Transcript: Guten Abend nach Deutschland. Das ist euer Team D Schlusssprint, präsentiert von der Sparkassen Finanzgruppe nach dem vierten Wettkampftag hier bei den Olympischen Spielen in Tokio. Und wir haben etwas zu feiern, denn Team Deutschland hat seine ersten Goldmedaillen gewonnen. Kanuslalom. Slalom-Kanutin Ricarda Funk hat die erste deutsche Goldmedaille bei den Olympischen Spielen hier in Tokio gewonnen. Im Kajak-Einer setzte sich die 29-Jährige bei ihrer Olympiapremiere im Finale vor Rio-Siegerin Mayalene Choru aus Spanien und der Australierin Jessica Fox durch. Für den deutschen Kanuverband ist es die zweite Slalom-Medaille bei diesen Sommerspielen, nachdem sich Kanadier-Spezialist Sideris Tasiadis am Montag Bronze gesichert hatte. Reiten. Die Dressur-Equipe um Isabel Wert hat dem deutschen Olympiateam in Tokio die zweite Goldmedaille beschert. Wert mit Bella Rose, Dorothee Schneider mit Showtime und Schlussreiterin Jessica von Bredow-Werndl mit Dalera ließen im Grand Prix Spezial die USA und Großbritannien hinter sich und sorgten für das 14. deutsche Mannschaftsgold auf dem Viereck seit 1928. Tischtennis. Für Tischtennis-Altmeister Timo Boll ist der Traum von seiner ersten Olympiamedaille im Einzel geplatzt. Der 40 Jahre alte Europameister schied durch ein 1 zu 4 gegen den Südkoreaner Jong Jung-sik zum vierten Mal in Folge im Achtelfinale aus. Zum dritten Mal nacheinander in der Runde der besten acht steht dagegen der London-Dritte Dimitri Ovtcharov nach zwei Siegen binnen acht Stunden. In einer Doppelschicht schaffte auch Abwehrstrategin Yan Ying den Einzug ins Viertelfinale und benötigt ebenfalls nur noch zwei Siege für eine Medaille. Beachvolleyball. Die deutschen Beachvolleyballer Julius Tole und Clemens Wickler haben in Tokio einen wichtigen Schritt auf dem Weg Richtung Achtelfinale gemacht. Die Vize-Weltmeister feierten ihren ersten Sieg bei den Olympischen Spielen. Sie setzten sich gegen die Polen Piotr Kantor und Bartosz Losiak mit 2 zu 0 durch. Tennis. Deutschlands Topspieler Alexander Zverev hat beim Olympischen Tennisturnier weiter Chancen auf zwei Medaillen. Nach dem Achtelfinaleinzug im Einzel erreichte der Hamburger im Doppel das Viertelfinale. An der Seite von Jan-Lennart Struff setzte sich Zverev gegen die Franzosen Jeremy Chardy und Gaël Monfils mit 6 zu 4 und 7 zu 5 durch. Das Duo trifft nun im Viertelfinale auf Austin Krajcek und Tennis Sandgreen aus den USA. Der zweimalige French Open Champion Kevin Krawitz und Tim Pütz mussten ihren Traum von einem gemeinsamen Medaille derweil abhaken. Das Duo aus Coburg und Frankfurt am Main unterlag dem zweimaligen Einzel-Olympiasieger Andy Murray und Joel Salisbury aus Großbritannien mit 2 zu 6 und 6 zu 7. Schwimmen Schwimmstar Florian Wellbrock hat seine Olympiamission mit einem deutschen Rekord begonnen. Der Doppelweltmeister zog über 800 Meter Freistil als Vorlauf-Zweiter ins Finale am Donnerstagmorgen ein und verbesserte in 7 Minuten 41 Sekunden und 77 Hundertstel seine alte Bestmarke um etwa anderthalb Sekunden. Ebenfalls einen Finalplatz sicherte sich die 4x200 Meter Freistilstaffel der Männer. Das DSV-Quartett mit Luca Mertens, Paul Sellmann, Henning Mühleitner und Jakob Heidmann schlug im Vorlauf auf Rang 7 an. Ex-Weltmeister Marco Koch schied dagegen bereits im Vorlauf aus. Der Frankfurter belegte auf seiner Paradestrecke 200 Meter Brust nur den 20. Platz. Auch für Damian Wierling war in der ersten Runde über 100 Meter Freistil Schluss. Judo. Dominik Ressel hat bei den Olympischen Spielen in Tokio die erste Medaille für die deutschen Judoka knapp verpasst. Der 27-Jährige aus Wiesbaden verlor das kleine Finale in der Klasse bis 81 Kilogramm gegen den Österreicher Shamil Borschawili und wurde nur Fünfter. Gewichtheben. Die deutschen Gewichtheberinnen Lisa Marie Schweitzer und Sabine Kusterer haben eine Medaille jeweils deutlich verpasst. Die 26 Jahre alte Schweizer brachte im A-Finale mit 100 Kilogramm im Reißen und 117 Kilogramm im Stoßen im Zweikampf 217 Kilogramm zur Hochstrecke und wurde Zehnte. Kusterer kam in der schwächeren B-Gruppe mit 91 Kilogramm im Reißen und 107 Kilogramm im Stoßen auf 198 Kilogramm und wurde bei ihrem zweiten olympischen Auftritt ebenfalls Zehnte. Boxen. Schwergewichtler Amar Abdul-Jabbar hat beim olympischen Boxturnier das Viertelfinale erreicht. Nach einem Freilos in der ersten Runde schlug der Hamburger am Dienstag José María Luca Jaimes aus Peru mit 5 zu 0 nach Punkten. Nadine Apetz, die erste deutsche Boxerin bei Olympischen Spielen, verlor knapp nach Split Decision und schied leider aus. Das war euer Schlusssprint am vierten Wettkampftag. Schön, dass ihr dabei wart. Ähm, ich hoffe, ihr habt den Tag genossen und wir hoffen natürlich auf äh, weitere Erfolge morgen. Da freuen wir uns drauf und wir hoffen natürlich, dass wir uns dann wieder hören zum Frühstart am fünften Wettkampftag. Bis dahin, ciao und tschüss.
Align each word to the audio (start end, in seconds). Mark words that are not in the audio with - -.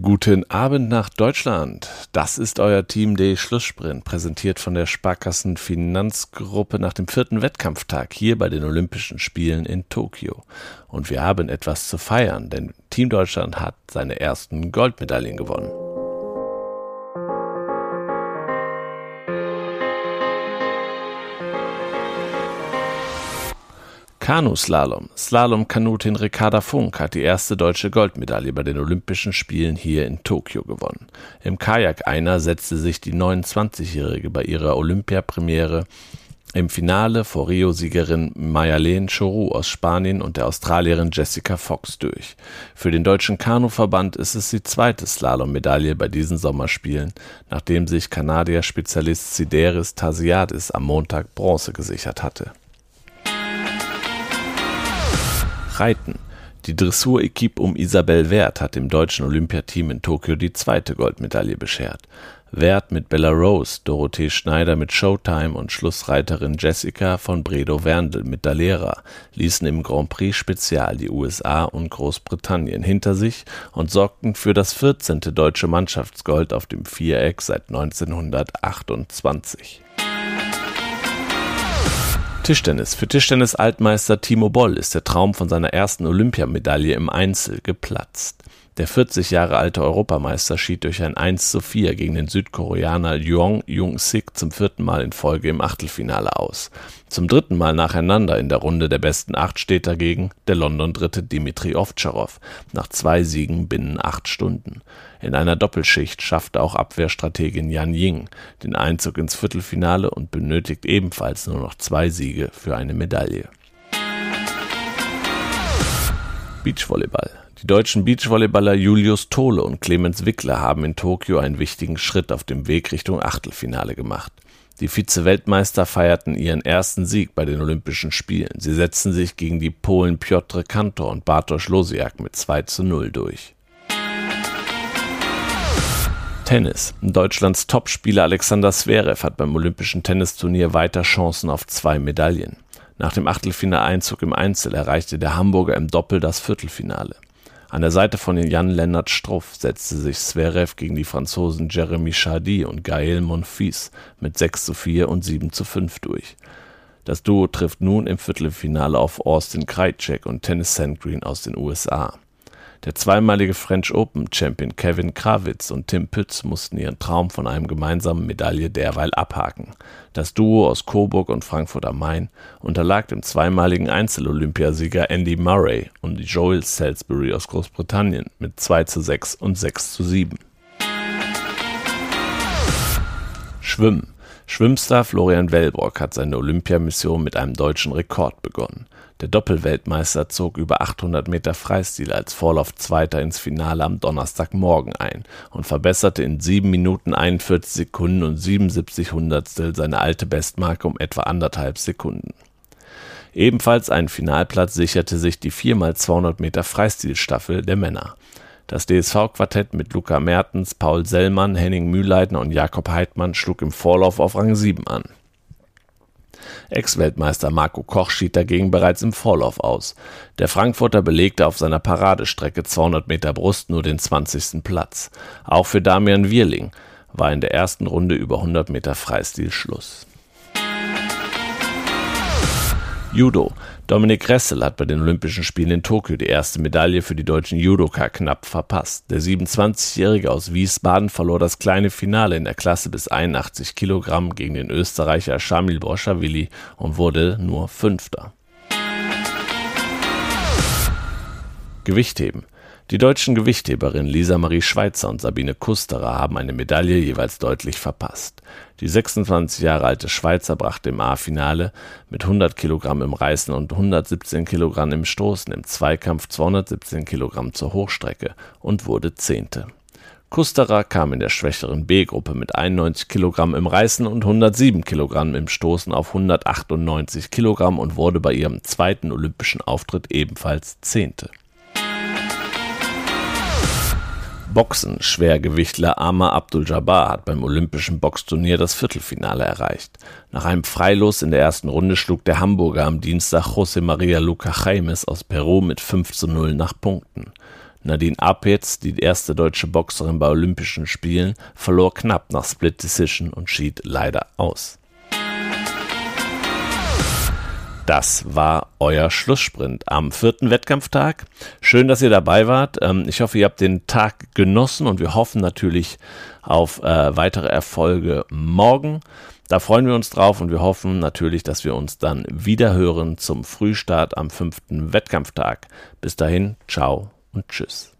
Guten 0.00 0.48
Abend 0.50 0.88
nach 0.88 1.10
Deutschland. 1.10 1.90
Das 2.12 2.38
ist 2.38 2.60
euer 2.60 2.86
Team 2.86 3.14
D 3.14 3.36
Schlusssprint, 3.36 4.04
präsentiert 4.04 4.58
von 4.58 4.72
der 4.72 4.86
Sparkassen 4.86 5.58
Finanzgruppe 5.58 6.78
nach 6.78 6.94
dem 6.94 7.08
vierten 7.08 7.42
Wettkampftag 7.42 8.14
hier 8.14 8.38
bei 8.38 8.48
den 8.48 8.64
Olympischen 8.64 9.18
Spielen 9.18 9.66
in 9.66 9.86
Tokio. 9.90 10.44
Und 10.88 11.10
wir 11.10 11.20
haben 11.20 11.50
etwas 11.50 11.88
zu 11.88 11.98
feiern, 11.98 12.48
denn 12.48 12.72
Team 12.88 13.10
Deutschland 13.10 13.60
hat 13.60 13.74
seine 13.90 14.18
ersten 14.18 14.72
Goldmedaillen 14.72 15.36
gewonnen. 15.36 15.91
Kanuslalom. 24.32 25.10
Slalom-Kanutin 25.14 26.16
Ricarda 26.16 26.62
Funk 26.62 27.00
hat 27.00 27.12
die 27.12 27.20
erste 27.20 27.54
deutsche 27.54 27.90
Goldmedaille 27.90 28.54
bei 28.54 28.62
den 28.62 28.78
Olympischen 28.78 29.34
Spielen 29.34 29.76
hier 29.76 30.06
in 30.06 30.24
Tokio 30.24 30.62
gewonnen. 30.62 31.08
Im 31.44 31.58
Kajak-Einer 31.58 32.40
setzte 32.40 32.78
sich 32.78 33.02
die 33.02 33.12
29-Jährige 33.12 34.30
bei 34.30 34.44
ihrer 34.44 34.78
Olympiapremiere 34.78 35.84
im 36.54 36.70
Finale 36.70 37.24
vor 37.24 37.50
Rio-Siegerin 37.50 38.32
Mayalene 38.34 39.08
Choru 39.08 39.50
aus 39.50 39.68
Spanien 39.68 40.22
und 40.22 40.38
der 40.38 40.46
Australierin 40.46 41.10
Jessica 41.12 41.58
Fox 41.58 41.98
durch. 41.98 42.34
Für 42.74 42.90
den 42.90 43.04
deutschen 43.04 43.36
Kanuverband 43.36 44.16
ist 44.16 44.34
es 44.34 44.48
die 44.48 44.62
zweite 44.62 45.06
Slalom-Medaille 45.06 45.94
bei 45.94 46.08
diesen 46.08 46.38
Sommerspielen, 46.38 47.12
nachdem 47.50 47.86
sich 47.86 48.08
Kanadier-Spezialist 48.08 49.34
Sideris 49.36 49.94
Tasiadis 49.94 50.70
am 50.70 50.84
Montag 50.84 51.34
Bronze 51.34 51.74
gesichert 51.74 52.22
hatte. 52.22 52.52
Reiten. 55.80 56.20
Die 56.66 56.76
Dressur-Equipe 56.76 57.60
um 57.60 57.74
Isabel 57.74 58.30
Wert 58.30 58.60
hat 58.60 58.76
dem 58.76 58.88
deutschen 58.88 59.26
Olympiateam 59.26 59.90
in 59.90 60.00
Tokio 60.00 60.36
die 60.36 60.52
zweite 60.52 60.94
Goldmedaille 60.94 61.56
beschert. 61.56 62.02
Wert 62.52 62.92
mit 62.92 63.08
Bella 63.08 63.30
Rose, 63.30 63.80
Dorothee 63.82 64.28
Schneider 64.28 64.76
mit 64.76 64.92
Showtime 64.92 65.54
und 65.54 65.72
Schlussreiterin 65.72 66.56
Jessica 66.58 67.16
von 67.16 67.42
Bredow-Werndl 67.42 68.24
mit 68.24 68.44
Dalera 68.44 69.02
ließen 69.34 69.66
im 69.66 69.82
Grand 69.82 70.10
Prix 70.10 70.36
Spezial 70.36 70.98
die 70.98 71.10
USA 71.10 71.64
und 71.64 71.88
Großbritannien 71.88 72.82
hinter 72.82 73.14
sich 73.14 73.46
und 73.72 73.90
sorgten 73.90 74.34
für 74.34 74.52
das 74.52 74.74
14. 74.74 75.20
deutsche 75.34 75.66
Mannschaftsgold 75.66 76.52
auf 76.52 76.66
dem 76.66 76.84
Viereck 76.84 77.40
seit 77.40 77.70
1928. 77.70 79.80
Tischtennis. 82.42 82.96
Für 82.96 83.06
Tischtennis-Altmeister 83.06 84.20
Timo 84.20 84.50
Boll 84.50 84.76
ist 84.76 84.94
der 84.94 85.04
Traum 85.04 85.32
von 85.32 85.48
seiner 85.48 85.68
ersten 85.68 86.06
Olympiamedaille 86.06 86.94
im 86.94 87.08
Einzel 87.08 87.60
geplatzt. 87.62 88.42
Der 88.78 88.86
40 88.86 89.30
Jahre 89.30 89.58
alte 89.58 89.82
Europameister 89.82 90.56
schied 90.56 90.84
durch 90.84 91.02
ein 91.02 91.14
1 91.14 91.50
zu 91.50 91.60
4 91.60 91.94
gegen 91.94 92.14
den 92.14 92.28
Südkoreaner 92.28 93.16
Jong 93.16 93.62
Jung-sik 93.66 94.34
zum 94.34 94.50
vierten 94.50 94.82
Mal 94.82 95.02
in 95.02 95.12
Folge 95.12 95.50
im 95.50 95.60
Achtelfinale 95.60 96.36
aus. 96.36 96.70
Zum 97.10 97.28
dritten 97.28 97.58
Mal 97.58 97.74
nacheinander 97.74 98.38
in 98.38 98.48
der 98.48 98.56
Runde 98.56 98.88
der 98.88 98.98
besten 98.98 99.36
acht 99.36 99.58
steht 99.58 99.86
dagegen 99.86 100.30
der 100.46 100.54
London-Dritte 100.54 101.22
Dimitri 101.22 101.74
Ovtcharov 101.74 102.40
nach 102.72 102.88
zwei 102.88 103.24
Siegen 103.24 103.68
binnen 103.68 103.98
acht 104.02 104.26
Stunden. 104.26 104.80
In 105.20 105.34
einer 105.34 105.54
Doppelschicht 105.54 106.22
schaffte 106.22 106.62
auch 106.62 106.74
Abwehrstrategin 106.74 107.68
Yan 107.68 107.92
Ying 107.92 108.30
den 108.62 108.74
Einzug 108.74 109.18
ins 109.18 109.34
Viertelfinale 109.34 110.10
und 110.10 110.30
benötigt 110.30 110.86
ebenfalls 110.86 111.46
nur 111.46 111.60
noch 111.60 111.74
zwei 111.74 112.08
Siege 112.08 112.48
für 112.54 112.74
eine 112.74 112.94
Medaille. 112.94 113.50
Beachvolleyball. 116.62 117.30
Die 117.62 117.66
deutschen 117.66 118.04
Beachvolleyballer 118.04 118.74
Julius 118.74 119.28
Tole 119.28 119.62
und 119.62 119.80
Clemens 119.80 120.24
Wickler 120.26 120.60
haben 120.60 120.84
in 120.84 120.96
Tokio 120.96 121.38
einen 121.38 121.58
wichtigen 121.58 121.96
Schritt 121.96 122.32
auf 122.32 122.44
dem 122.44 122.66
Weg 122.66 122.90
Richtung 122.92 123.22
Achtelfinale 123.22 123.94
gemacht. 123.94 124.32
Die 124.80 124.88
Vize-Weltmeister 124.88 125.86
feierten 125.86 126.34
ihren 126.34 126.62
ersten 126.62 127.06
Sieg 127.06 127.34
bei 127.34 127.44
den 127.44 127.60
Olympischen 127.60 128.10
Spielen. 128.10 128.58
Sie 128.58 128.74
setzten 128.74 129.12
sich 129.12 129.36
gegen 129.36 129.60
die 129.60 129.70
Polen 129.70 130.18
Piotr 130.18 130.64
Kantor 130.64 131.10
und 131.10 131.24
Bartosz 131.24 131.68
Losiak 131.68 132.18
mit 132.20 132.34
2 132.34 132.62
zu 132.62 132.82
0 132.82 133.12
durch. 133.12 133.54
Tennis. 136.44 136.94
Deutschlands 137.00 137.66
Topspieler 137.66 138.24
Alexander 138.24 138.72
Zverev 138.72 139.22
hat 139.22 139.36
beim 139.36 139.54
Olympischen 139.54 140.02
Tennisturnier 140.02 140.74
weiter 140.74 141.02
Chancen 141.02 141.48
auf 141.48 141.66
zwei 141.66 141.98
Medaillen. 141.98 142.56
Nach 142.98 143.12
dem 143.12 143.26
Achtelfinaleinzug 143.26 144.22
im 144.22 144.32
Einzel 144.32 144.74
erreichte 144.74 145.18
der 145.18 145.36
Hamburger 145.36 145.76
im 145.76 145.88
Doppel 145.88 146.20
das 146.20 146.40
Viertelfinale. 146.40 147.16
An 147.70 147.80
der 147.80 147.90
Seite 147.90 148.18
von 148.18 148.36
Jan-Lennart 148.36 149.08
Struff 149.08 149.54
setzte 149.56 149.96
sich 149.96 150.18
Zverev 150.18 150.76
gegen 150.76 150.94
die 150.94 151.04
Franzosen 151.04 151.70
Jeremy 151.70 152.12
Chardy 152.12 152.66
und 152.66 152.86
Gaël 152.86 153.22
Monfils 153.22 153.90
mit 154.20 154.36
6 154.36 154.66
zu 154.66 154.74
4 154.74 155.08
und 155.08 155.24
7 155.24 155.52
zu 155.52 155.64
5 155.64 156.00
durch. 156.00 156.36
Das 157.04 157.22
Duo 157.22 157.46
trifft 157.46 157.80
nun 157.80 158.06
im 158.06 158.18
Viertelfinale 158.18 158.98
auf 158.98 159.24
Austin 159.24 159.64
Krajcek 159.64 160.26
und 160.26 160.42
Tennis 160.42 160.74
Sandgreen 160.74 161.22
aus 161.22 161.42
den 161.42 161.56
USA. 161.56 162.18
Der 162.84 162.96
zweimalige 162.96 163.54
French 163.54 163.94
Open 163.94 164.26
Champion 164.32 164.74
Kevin 164.74 165.14
Krawitz 165.14 165.70
und 165.70 165.86
Tim 165.86 166.08
Pütz 166.08 166.42
mussten 166.42 166.78
ihren 166.78 166.98
Traum 166.98 167.30
von 167.30 167.46
einem 167.46 167.68
gemeinsamen 167.68 168.26
Medaille 168.26 168.70
derweil 168.70 169.14
abhaken. 169.14 169.68
Das 170.14 170.34
Duo 170.34 170.66
aus 170.66 170.84
Coburg 170.84 171.28
und 171.28 171.44
Frankfurt 171.44 171.86
am 171.86 172.00
Main 172.00 172.28
unterlag 172.58 173.06
dem 173.06 173.22
zweimaligen 173.22 173.88
Einzel-Olympiasieger 173.88 175.10
Andy 175.10 175.36
Murray 175.36 175.90
und 176.00 176.18
Joel 176.18 176.64
Salisbury 176.64 177.32
aus 177.32 177.46
Großbritannien 177.46 178.26
mit 178.40 178.58
2 178.58 178.82
zu 178.82 179.00
6 179.00 179.36
und 179.36 179.56
6 179.56 179.92
zu 179.92 180.02
7. 180.02 180.36
Schwimmen 183.60 184.12
Schwimmstar 184.46 185.04
Florian 185.04 185.52
Wellbrock 185.52 186.00
hat 186.00 186.14
seine 186.14 186.36
Olympiamission 186.36 187.22
mit 187.22 187.36
einem 187.36 187.54
deutschen 187.54 187.92
Rekord 187.92 188.42
begonnen. 188.42 188.86
Der 189.22 189.28
Doppelweltmeister 189.28 190.28
zog 190.28 190.58
über 190.58 190.82
800 190.82 191.28
Meter 191.28 191.54
Freistil 191.54 192.12
als 192.12 192.34
Vorlauf-Zweiter 192.34 193.22
ins 193.22 193.38
Finale 193.38 193.84
am 193.84 194.00
Donnerstagmorgen 194.00 194.96
ein 194.96 195.22
und 195.50 195.64
verbesserte 195.64 196.24
in 196.24 196.40
7 196.40 196.68
Minuten 196.68 197.14
41 197.14 197.72
Sekunden 197.72 198.24
und 198.24 198.36
77 198.36 199.12
Hundertstel 199.12 199.76
seine 199.76 200.00
alte 200.00 200.26
Bestmarke 200.26 200.88
um 200.88 200.98
etwa 200.98 201.20
anderthalb 201.20 201.78
Sekunden. 201.78 202.34
Ebenfalls 203.32 203.90
einen 203.90 204.08
Finalplatz 204.08 204.74
sicherte 204.74 205.16
sich 205.18 205.38
die 205.38 205.52
4x200 205.52 206.42
Meter 206.42 206.64
Freistilstaffel 206.64 207.62
der 207.62 207.76
Männer. 207.76 208.16
Das 208.66 208.86
DSV-Quartett 208.86 209.72
mit 209.72 209.92
Luca 209.92 210.18
Mertens, 210.18 210.74
Paul 210.74 211.06
Sellmann, 211.06 211.54
Henning 211.54 211.88
Mühleitner 211.88 212.40
und 212.40 212.50
Jakob 212.50 212.88
Heidmann 212.88 213.34
schlug 213.34 213.62
im 213.62 213.70
Vorlauf 213.70 214.18
auf 214.18 214.34
Rang 214.34 214.56
7 214.56 214.84
an. 214.88 215.04
Ex-Weltmeister 216.70 217.50
Marco 217.50 217.82
Koch 217.82 218.10
schied 218.10 218.36
dagegen 218.36 218.70
bereits 218.70 219.02
im 219.02 219.12
Vorlauf 219.12 219.60
aus. 219.60 219.94
Der 220.38 220.48
Frankfurter 220.48 221.02
belegte 221.02 221.46
auf 221.46 221.58
seiner 221.58 221.78
Paradestrecke 221.78 222.62
200 222.62 223.08
Meter 223.08 223.32
Brust 223.32 223.70
nur 223.70 223.82
den 223.82 223.98
20. 223.98 224.62
Platz. 224.62 225.10
Auch 225.44 225.66
für 225.66 225.82
Damian 225.82 226.30
Wierling 226.30 226.72
war 227.12 227.32
in 227.32 227.40
der 227.40 227.52
ersten 227.52 227.86
Runde 227.86 228.14
über 228.14 228.36
100 228.36 228.70
Meter 228.70 228.94
Freistil 228.94 229.50
Schluss. 229.50 230.06
Judo. 233.12 233.52
Dominik 233.92 234.26
Ressel 234.30 234.64
hat 234.64 234.78
bei 234.78 234.86
den 234.86 235.02
Olympischen 235.02 235.44
Spielen 235.44 235.70
in 235.70 235.82
Tokio 235.82 236.16
die 236.16 236.24
erste 236.24 236.62
Medaille 236.62 237.02
für 237.02 237.14
die 237.14 237.26
deutschen 237.26 237.58
Judoka 237.58 238.08
knapp 238.08 238.46
verpasst. 238.46 239.10
Der 239.10 239.20
27-Jährige 239.20 240.30
aus 240.30 240.54
Wiesbaden 240.54 241.10
verlor 241.10 241.38
das 241.38 241.58
kleine 241.58 241.90
Finale 241.90 242.38
in 242.38 242.44
der 242.44 242.54
Klasse 242.54 242.88
bis 242.88 243.08
81 243.08 243.74
Kilogramm 243.74 244.34
gegen 244.34 244.54
den 244.54 244.70
Österreicher 244.70 245.38
Shamil 245.38 245.78
Borschawili 245.78 246.48
und 246.78 246.96
wurde 246.96 247.36
nur 247.38 247.68
Fünfter. 247.68 248.32
Gewichtheben. 251.84 252.44
Die 252.92 252.98
deutschen 252.98 253.34
Gewichtheberinnen 253.34 254.06
Lisa 254.06 254.36
Marie 254.36 254.60
Schweitzer 254.60 255.08
und 255.08 255.22
Sabine 255.22 255.54
Kusterer 255.54 256.18
haben 256.18 256.36
eine 256.36 256.52
Medaille 256.52 256.98
jeweils 256.98 257.38
deutlich 257.38 257.78
verpasst. 257.78 258.42
Die 258.80 258.88
26 258.88 259.64
Jahre 259.64 259.86
alte 259.86 260.10
Schweizer 260.10 260.56
brachte 260.56 260.90
im 260.90 261.00
A-Finale 261.00 261.72
mit 262.10 262.24
100 262.24 262.54
Kilogramm 262.54 263.00
im 263.00 263.14
Reißen 263.14 263.54
und 263.54 263.72
117 263.72 264.44
Kilogramm 264.44 264.92
im 264.92 265.06
Stoßen 265.06 265.54
im 265.54 265.64
Zweikampf 265.64 266.28
217 266.28 267.06
Kilogramm 267.06 267.54
zur 267.54 267.72
Hochstrecke 267.72 268.34
und 268.60 268.84
wurde 268.84 269.14
Zehnte. 269.14 269.68
Kusterer 270.28 270.84
kam 270.84 271.14
in 271.14 271.20
der 271.20 271.30
schwächeren 271.30 271.86
B-Gruppe 271.86 272.34
mit 272.34 272.56
91 272.56 273.08
Kilogramm 273.08 273.54
im 273.54 273.68
Reißen 273.68 274.06
und 274.06 274.22
107 274.22 274.84
Kilogramm 274.84 275.34
im 275.34 275.48
Stoßen 275.48 275.94
auf 275.94 276.08
198 276.08 277.30
Kilogramm 277.30 277.78
und 277.78 277.96
wurde 277.96 278.20
bei 278.20 278.34
ihrem 278.34 278.62
zweiten 278.62 279.12
olympischen 279.12 279.62
Auftritt 279.62 280.12
ebenfalls 280.12 280.78
Zehnte. 280.82 281.30
Boxen. 284.52 284.98
Schwergewichtler 285.00 285.98
Amar 285.98 286.32
Abdul-Jabbar 286.32 287.08
hat 287.08 287.24
beim 287.24 287.42
olympischen 287.42 288.00
Boxturnier 288.00 288.58
das 288.58 288.74
Viertelfinale 288.74 289.44
erreicht. 289.44 289.98
Nach 290.30 290.44
einem 290.44 290.64
Freilos 290.64 291.22
in 291.22 291.30
der 291.30 291.40
ersten 291.40 291.68
Runde 291.68 291.96
schlug 291.96 292.24
der 292.24 292.40
Hamburger 292.40 292.84
am 292.84 293.00
Dienstag 293.00 293.46
José 293.46 293.80
María 293.80 294.18
Luca 294.18 294.52
Jaimes 294.64 295.06
aus 295.06 295.24
Peru 295.24 295.60
mit 295.60 295.80
5 295.80 296.12
zu 296.12 296.26
0 296.26 296.54
nach 296.54 296.74
Punkten. 296.78 297.32
Nadine 297.82 298.18
Apetz, 298.18 298.78
die 298.78 298.98
erste 298.98 299.34
deutsche 299.34 299.66
Boxerin 299.66 300.18
bei 300.18 300.28
Olympischen 300.28 300.86
Spielen, 300.86 301.34
verlor 301.54 301.94
knapp 301.94 302.32
nach 302.32 302.44
Split 302.44 302.82
Decision 302.82 303.32
und 303.32 303.50
schied 303.50 303.80
leider 303.84 304.26
aus. 304.36 304.78
Das 307.86 308.24
war 308.28 308.68
euer 308.78 309.10
Schlusssprint 309.10 309.88
am 309.88 310.12
vierten 310.12 310.50
Wettkampftag. 310.50 311.24
Schön, 311.60 311.88
dass 311.88 312.00
ihr 312.00 312.10
dabei 312.10 312.46
wart. 312.46 312.78
Ähm, 312.80 313.04
ich 313.08 313.20
hoffe, 313.20 313.38
ihr 313.38 313.44
habt 313.44 313.60
den 313.60 313.86
Tag 313.88 314.34
genossen 314.34 314.86
und 314.86 315.00
wir 315.00 315.14
hoffen 315.14 315.40
natürlich 315.40 315.98
auf 316.42 316.80
äh, 316.82 317.16
weitere 317.16 317.48
Erfolge 317.48 318.24
morgen. 318.30 319.00
Da 319.48 319.58
freuen 319.58 319.86
wir 319.86 319.96
uns 319.96 320.10
drauf 320.10 320.40
und 320.40 320.50
wir 320.50 320.60
hoffen 320.60 321.00
natürlich, 321.00 321.42
dass 321.42 321.64
wir 321.64 321.74
uns 321.74 321.98
dann 321.98 322.24
wieder 322.30 322.72
hören 322.72 323.18
zum 323.18 323.42
Frühstart 323.42 324.16
am 324.16 324.30
fünften 324.30 324.92
Wettkampftag. 324.92 325.66
Bis 326.00 326.14
dahin, 326.14 326.56
ciao 326.68 327.10
und 327.32 327.48
tschüss. 327.48 327.92